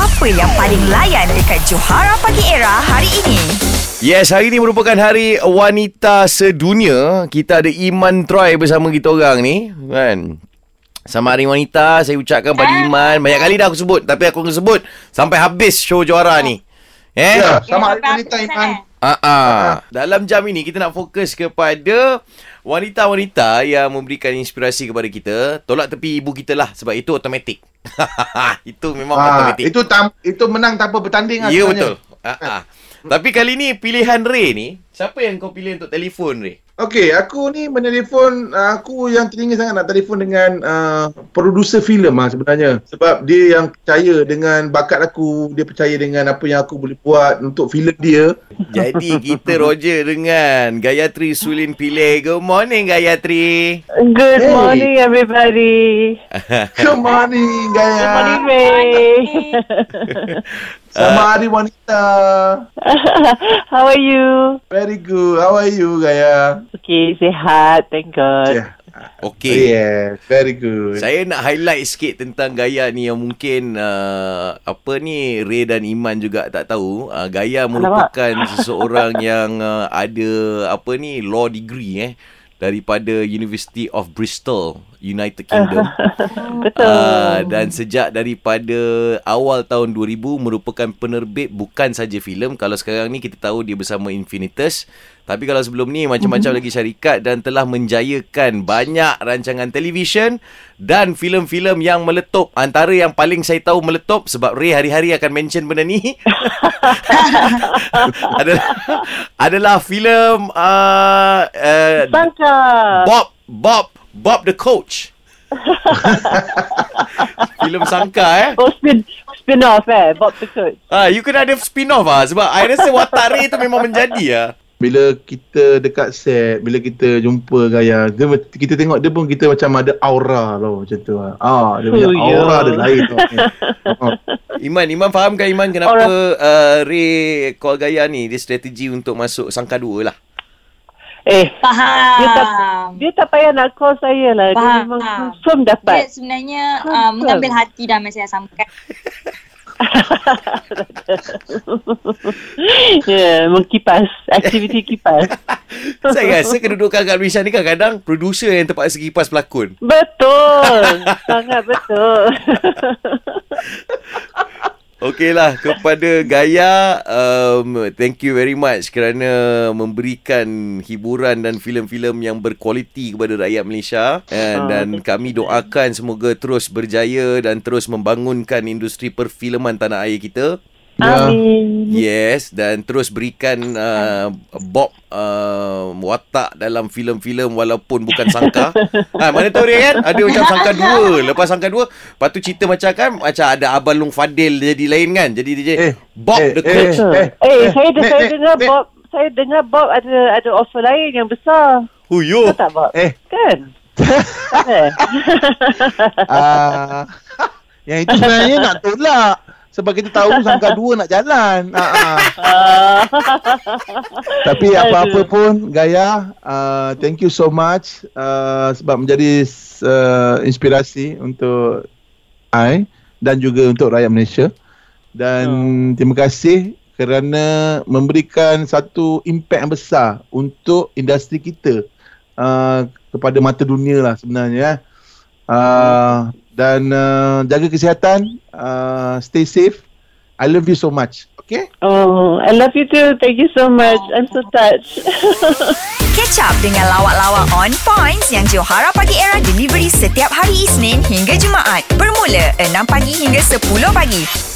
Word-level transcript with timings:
Apa 0.00 0.24
yang 0.32 0.48
paling 0.56 0.80
layan 0.88 1.28
dekat 1.36 1.60
Johara 1.68 2.16
Pagi 2.24 2.40
Era 2.48 2.80
hari 2.80 3.04
ini? 3.20 3.36
Yes, 4.00 4.32
hari 4.32 4.48
ini 4.48 4.56
merupakan 4.56 4.96
hari 4.96 5.36
wanita 5.36 6.24
sedunia. 6.24 7.28
Kita 7.28 7.60
ada 7.60 7.68
Iman 7.68 8.24
Troy 8.24 8.56
bersama 8.56 8.88
kita 8.88 9.12
orang 9.12 9.44
ni, 9.44 9.68
kan? 9.92 10.40
Sama 11.04 11.36
hari 11.36 11.44
wanita, 11.44 12.00
saya 12.00 12.16
ucapkan 12.16 12.56
pada 12.56 12.80
Iman. 12.80 13.20
Banyak 13.20 13.40
kali 13.44 13.60
dah 13.60 13.68
aku 13.68 13.76
sebut, 13.76 14.00
tapi 14.08 14.24
aku 14.24 14.40
akan 14.40 14.56
sebut 14.56 14.80
sampai 15.12 15.36
habis 15.36 15.84
show 15.84 16.00
juara 16.00 16.40
ni. 16.40 16.64
Eh? 17.12 17.36
Ya, 17.36 17.60
sama 17.60 17.92
hari 17.92 18.00
wanita 18.00 18.40
Iman. 18.40 18.70
Ah, 19.04 19.20
ah. 19.20 19.60
Dalam 19.92 20.24
jam 20.24 20.40
ini 20.48 20.64
kita 20.64 20.80
nak 20.80 20.96
fokus 20.96 21.36
kepada 21.36 22.24
wanita-wanita 22.62 23.62
yang 23.62 23.88
memberikan 23.88 24.32
inspirasi 24.32 24.86
kepada 24.86 25.06
kita. 25.06 25.36
Tolak 25.62 25.88
tepi 25.88 26.18
ibu 26.18 26.30
kita 26.30 26.52
lah 26.52 26.70
sebab 26.70 26.92
itu 26.92 27.10
automatik. 27.10 27.60
itu 28.66 28.88
memang 28.92 29.16
Ah, 29.16 29.26
automatik. 29.30 29.64
itu 29.66 29.80
tam, 29.84 30.12
itu 30.20 30.44
menang 30.46 30.76
tanpa 30.76 30.98
bertanding 30.98 31.40
lah 31.42 31.48
Ya 31.48 31.64
sebenarnya. 31.64 31.72
betul. 31.72 31.94
Ah, 32.20 32.30
ah. 32.38 32.60
Tapi 33.00 33.28
kali 33.30 33.56
ni 33.56 33.72
pilihan 33.72 34.20
Ray 34.20 34.52
ni, 34.52 34.68
siapa 34.90 35.20
yang 35.20 35.36
kau 35.36 35.50
pilih 35.50 35.80
untuk 35.80 35.88
telefon 35.88 36.44
Ray? 36.44 36.60
Okey, 36.80 37.12
aku 37.12 37.52
ni 37.52 37.68
menelefon 37.68 38.56
uh, 38.56 38.80
aku 38.80 39.12
yang 39.12 39.28
teringin 39.28 39.60
sangat 39.60 39.76
nak 39.76 39.84
telefon 39.84 40.24
dengan 40.24 40.50
uh, 40.64 41.06
producer 41.36 41.84
filem 41.84 42.16
lah 42.16 42.32
sebenarnya. 42.32 42.80
Sebab 42.88 43.28
dia 43.28 43.60
yang 43.60 43.68
percaya 43.68 44.24
dengan 44.24 44.72
bakat 44.72 45.04
aku, 45.04 45.52
dia 45.52 45.68
percaya 45.68 45.92
dengan 46.00 46.32
apa 46.32 46.40
yang 46.48 46.64
aku 46.64 46.80
boleh 46.80 46.96
buat 47.04 47.44
untuk 47.44 47.68
filem 47.68 47.92
dia. 48.00 48.32
Jadi 48.72 49.20
kita 49.20 49.60
Roger 49.60 50.08
dengan 50.08 50.80
Gayatri 50.80 51.36
Sulin 51.36 51.76
pilih. 51.76 52.24
Good 52.24 52.44
morning 52.44 52.88
Gayatri. 52.88 53.84
Good 54.16 54.40
Hey. 54.40 54.54
morning, 54.56 54.94
everybody. 54.96 56.16
Good 56.80 56.96
morning, 56.96 57.76
Good 57.76 58.08
morning. 58.08 58.40
Ray. 58.48 59.52
Selamat 60.90 61.38
Hari 61.38 61.46
Wanita. 61.46 62.02
How 63.72 63.86
are 63.86 64.02
you? 64.02 64.58
Very 64.74 64.98
good. 64.98 65.38
How 65.38 65.54
are 65.54 65.70
you, 65.70 66.02
Gaya? 66.02 66.66
Okay, 66.82 67.14
sehat. 67.14 67.86
Thank 67.94 68.10
God. 68.10 68.50
Yeah. 68.58 68.70
Okey. 69.22 69.70
Yes, 69.70 70.18
very 70.26 70.50
good. 70.58 70.98
Saya 70.98 71.22
nak 71.22 71.46
highlight 71.46 71.86
sikit 71.86 72.26
tentang 72.26 72.58
Gaya 72.58 72.90
ni 72.90 73.06
yang 73.06 73.22
mungkin 73.22 73.78
uh, 73.78 74.58
apa 74.66 74.98
ni 74.98 75.46
Ray 75.46 75.70
dan 75.70 75.86
Iman 75.86 76.18
juga 76.18 76.50
tak 76.50 76.74
tahu. 76.74 77.06
Uh, 77.06 77.30
Gaya 77.30 77.70
merupakan 77.70 78.34
seseorang 78.58 79.14
yang 79.22 79.62
uh, 79.62 79.86
ada 79.94 80.30
apa 80.74 80.98
ni 80.98 81.22
law 81.22 81.46
degree 81.46 82.02
eh 82.02 82.12
daripada 82.60 83.24
University 83.24 83.88
of 83.88 84.12
Bristol, 84.12 84.84
United 85.00 85.48
Kingdom. 85.48 85.80
Betul. 86.68 86.84
Uh, 86.84 87.40
dan 87.48 87.72
sejak 87.72 88.12
daripada 88.12 88.76
awal 89.24 89.64
tahun 89.64 89.96
2000 89.96 90.20
merupakan 90.36 90.88
penerbit 90.92 91.48
bukan 91.48 91.96
saja 91.96 92.20
filem. 92.20 92.60
Kalau 92.60 92.76
sekarang 92.76 93.08
ni 93.08 93.24
kita 93.24 93.40
tahu 93.40 93.64
dia 93.64 93.74
bersama 93.74 94.12
Infinitus. 94.12 94.84
Tapi 95.24 95.46
kalau 95.46 95.62
sebelum 95.62 95.88
ni 95.94 96.10
macam-macam 96.10 96.58
lagi 96.58 96.74
syarikat 96.74 97.22
dan 97.22 97.38
telah 97.38 97.62
menjayakan 97.62 98.66
banyak 98.66 99.14
rancangan 99.22 99.70
televisyen 99.70 100.42
dan 100.76 101.14
filem-filem 101.14 101.78
yang 101.80 102.02
meletup. 102.02 102.50
Antara 102.58 102.90
yang 102.90 103.14
paling 103.14 103.46
saya 103.46 103.62
tahu 103.62 103.78
meletup 103.80 104.26
sebab 104.26 104.58
Ray 104.58 104.74
hari-hari 104.74 105.14
akan 105.14 105.30
mention 105.30 105.70
benda 105.70 105.86
ni. 105.86 106.18
adalah 108.40 108.66
adalah 109.38 109.76
filem 109.78 110.50
uh, 110.50 111.42
uh, 111.46 111.79
Bangka. 112.10 112.54
Bob 113.06 113.26
Bob 113.46 113.86
Bob 114.10 114.40
the 114.44 114.54
Coach. 114.54 115.14
filem 117.60 117.82
sangka 117.86 118.26
eh. 118.38 118.50
Oh, 118.56 118.70
spin, 118.70 119.04
spin 119.36 119.60
off 119.66 119.86
eh. 119.90 120.14
Bob 120.14 120.34
the 120.38 120.46
Coach. 120.48 120.78
Ah, 120.88 121.10
you 121.10 121.22
kena 121.22 121.44
ada 121.44 121.54
spin-off 121.58 122.06
ah 122.06 122.22
sebab 122.26 122.46
I 122.46 122.66
rasa 122.70 122.88
watak 122.90 123.26
Ray 123.34 123.46
tu 123.50 123.58
memang 123.60 123.86
menjadi 123.86 124.24
ah. 124.34 124.48
bila 124.80 125.12
kita 125.12 125.76
dekat 125.76 126.08
set, 126.16 126.64
bila 126.64 126.80
kita 126.80 127.20
jumpa 127.20 127.68
Gaya, 127.68 128.08
dia, 128.08 128.24
kita 128.48 128.80
tengok 128.80 128.96
dia 128.96 129.12
pun 129.12 129.28
kita 129.28 129.52
macam 129.52 129.76
ada 129.76 129.92
aura 130.00 130.56
tau 130.56 130.80
macam 130.80 130.98
tu 131.04 131.12
lah. 131.20 131.36
Ah, 131.36 131.76
dia 131.84 131.92
punya 131.92 132.08
Oh, 132.08 132.16
ya. 132.16 132.40
aura 132.40 132.56
dia 132.64 132.74
lain 132.80 133.00
tau. 133.04 133.18
Ah. 134.00 134.12
Iman, 134.66 134.88
Iman 134.88 135.10
faham 135.12 135.36
kan 135.36 135.52
Iman 135.52 135.68
kenapa 135.68 136.00
uh, 136.36 136.78
Ray 136.88 137.56
call 137.60 137.76
Gaya 137.76 138.08
ni 138.08 138.28
dia 138.28 138.40
strategi 138.40 138.88
untuk 138.88 139.20
masuk 139.20 139.52
sangka 139.52 139.76
dua 139.76 140.12
lah. 140.12 140.16
Eh, 141.30 141.46
Faham. 141.60 142.18
Dia 142.18 142.28
tak- 142.28 142.52
dia 142.98 143.10
tak 143.14 143.26
payah 143.30 143.50
nak 143.52 143.72
call 143.72 143.94
saya 143.96 144.34
lah. 144.34 144.48
Dia 144.50 144.58
Faham. 144.58 144.78
memang 144.84 145.00
confirm 145.00 145.58
Dia 145.62 145.68
dapat. 145.72 145.98
sebenarnya 146.10 146.62
uh, 146.80 146.82
Confirm. 146.82 147.14
mengambil 147.16 147.50
hati 147.54 147.82
dah 147.86 147.96
masa 147.96 148.18
yang 148.20 148.32
sampai. 148.32 148.64
ya, 153.06 153.48
mengkipas. 153.48 154.04
Aktiviti 154.28 154.84
kipas. 154.84 155.24
Saya 156.04 156.36
rasa 156.36 156.58
kedudukan 156.58 157.00
kat 157.00 157.16
Malaysia 157.16 157.40
ni 157.40 157.48
kadang-kadang 157.48 158.00
producer 158.00 158.50
yang 158.50 158.66
terpaksa 158.66 158.98
kipas 158.98 159.30
pelakon. 159.30 159.78
Betul. 159.78 160.84
Sangat 161.24 161.62
betul. 161.64 162.22
Okeylah 165.00 165.56
kepada 165.56 166.20
Gaya 166.28 167.00
um, 167.08 167.88
thank 167.96 168.20
you 168.20 168.36
very 168.36 168.52
much 168.52 168.92
kerana 168.92 169.72
memberikan 169.72 170.44
hiburan 170.84 171.40
dan 171.40 171.56
filem-filem 171.56 172.12
yang 172.20 172.36
berkualiti 172.36 173.16
kepada 173.16 173.40
rakyat 173.40 173.64
Malaysia 173.64 174.20
and, 174.28 174.60
Ah, 174.60 174.68
dan 174.68 175.00
kami 175.00 175.32
doakan 175.32 175.96
semoga 175.96 176.36
terus 176.36 176.68
berjaya 176.68 177.40
dan 177.40 177.64
terus 177.64 177.88
membangunkan 177.88 178.60
industri 178.68 179.08
perfilman 179.08 179.80
tanah 179.80 180.04
air 180.04 180.20
kita. 180.20 180.60
Amin. 181.00 181.88
Yes 181.90 182.52
dan 182.52 182.84
terus 182.84 183.10
berikan 183.10 183.58
uh, 183.74 184.28
Bob 184.70 184.92
uh, 185.10 185.90
watak 185.98 186.54
dalam 186.54 186.86
filem-filem 186.86 187.50
walaupun 187.50 188.06
bukan 188.06 188.26
sangka. 188.30 188.70
ha, 189.16 189.24
mana 189.34 189.50
tahu 189.50 189.66
dia 189.66 189.90
kan 189.90 189.96
ada 190.06 190.20
macam 190.20 190.44
sangka 190.46 190.70
dua. 190.76 191.02
Lepas 191.26 191.46
sangka 191.50 191.68
dua, 191.68 191.84
lepas 191.88 192.28
tu 192.30 192.38
cerita 192.38 192.64
macam 192.70 192.90
kan 192.94 193.10
macam 193.18 193.46
ada 193.48 193.66
Abang 193.74 193.98
Long 193.98 194.12
Fadil 194.14 194.60
jadi 194.60 194.84
lain 194.86 195.10
kan. 195.16 195.30
Jadi 195.34 195.50
dia 195.56 195.74
Eh, 195.80 195.92
Bob 196.14 196.38
eh, 196.38 196.52
the 196.54 196.62
eh, 196.62 196.74
coach. 196.74 196.98
Eh, 197.00 197.08
Eh, 197.10 197.26
eh, 197.40 197.56
eh, 197.56 197.68
saya, 197.72 197.88
Nek, 197.90 198.04
saya 198.06 198.22
Nek, 198.22 198.30
dengar 198.30 198.54
Nek. 198.56 198.68
Bob, 198.68 198.84
saya 199.10 199.28
dengar 199.32 199.62
Bob 199.66 199.88
ada 199.90 200.16
ada 200.36 200.50
offer 200.54 200.82
lain 200.84 201.10
yang 201.14 201.28
besar. 201.28 201.84
Oh 202.10 202.22
tak 202.54 202.70
Bob? 202.74 202.90
Eh, 202.92 203.14
Kan? 203.30 203.58
eh. 204.66 204.88
ah, 206.32 207.04
yang 207.84 208.00
itu 208.02 208.14
sebenarnya 208.16 208.56
nak 208.60 208.76
tolak. 208.80 209.36
Sebab 209.70 209.92
kita 209.94 210.10
tahu 210.10 210.42
sangka 210.42 210.74
dua 210.78 210.98
nak 210.98 211.08
jalan. 211.08 211.70
Ah, 211.70 211.80
ah. 211.80 212.18
Ah. 212.42 213.00
Tapi 214.50 214.74
apa-apa 214.74 215.22
pun 215.30 215.70
Gaya, 215.70 216.34
uh, 216.42 216.98
thank 216.98 217.22
you 217.22 217.30
so 217.30 217.46
much 217.48 218.02
uh, 218.18 218.74
sebab 218.74 219.06
menjadi 219.06 219.46
uh, 219.86 220.42
inspirasi 220.42 221.14
untuk 221.22 221.86
I 222.50 222.82
dan 223.22 223.38
juga 223.38 223.70
untuk 223.70 223.94
rakyat 223.94 224.10
Malaysia. 224.10 224.46
Dan 225.14 225.46
terima 225.94 226.18
kasih 226.18 226.74
kerana 226.98 227.80
memberikan 227.86 228.66
satu 228.66 229.22
impact 229.24 229.62
yang 229.62 229.72
besar 229.72 230.08
untuk 230.28 230.92
industri 230.98 231.40
kita 231.40 231.86
uh, 232.36 232.90
kepada 233.14 233.38
mata 233.38 233.62
dunia 233.62 234.02
lah 234.02 234.14
sebenarnya. 234.18 234.82
Uh, 235.50 236.30
dan 236.54 236.90
uh, 236.90 237.46
jaga 237.46 237.66
kesihatan, 237.70 238.38
uh, 238.54 239.22
stay 239.22 239.46
safe. 239.46 239.82
I 240.40 240.48
love 240.48 240.64
you 240.66 240.74
so 240.74 240.88
much. 240.88 241.28
Okay? 241.44 241.68
Oh, 241.82 242.40
I 242.40 242.56
love 242.56 242.72
you 242.72 242.88
too. 242.88 243.18
Thank 243.20 243.36
you 243.36 243.50
so 243.52 243.68
much. 243.68 244.00
I'm 244.16 244.26
so 244.32 244.40
touched. 244.54 245.04
Catch 246.16 246.38
up 246.42 246.56
dengan 246.64 246.88
lawak-lawak 246.88 247.46
on 247.54 247.72
points 247.84 248.32
yang 248.32 248.46
Johara 248.48 248.90
Pagi 248.96 249.14
Era 249.20 249.38
delivery 249.44 249.92
setiap 249.92 250.32
hari 250.32 250.56
Isnin 250.64 251.04
hingga 251.04 251.36
Jumaat. 251.36 251.84
Bermula 252.00 252.56
6 252.56 252.72
pagi 252.88 253.12
hingga 253.14 253.42
10 253.42 253.62
pagi. 253.92 254.49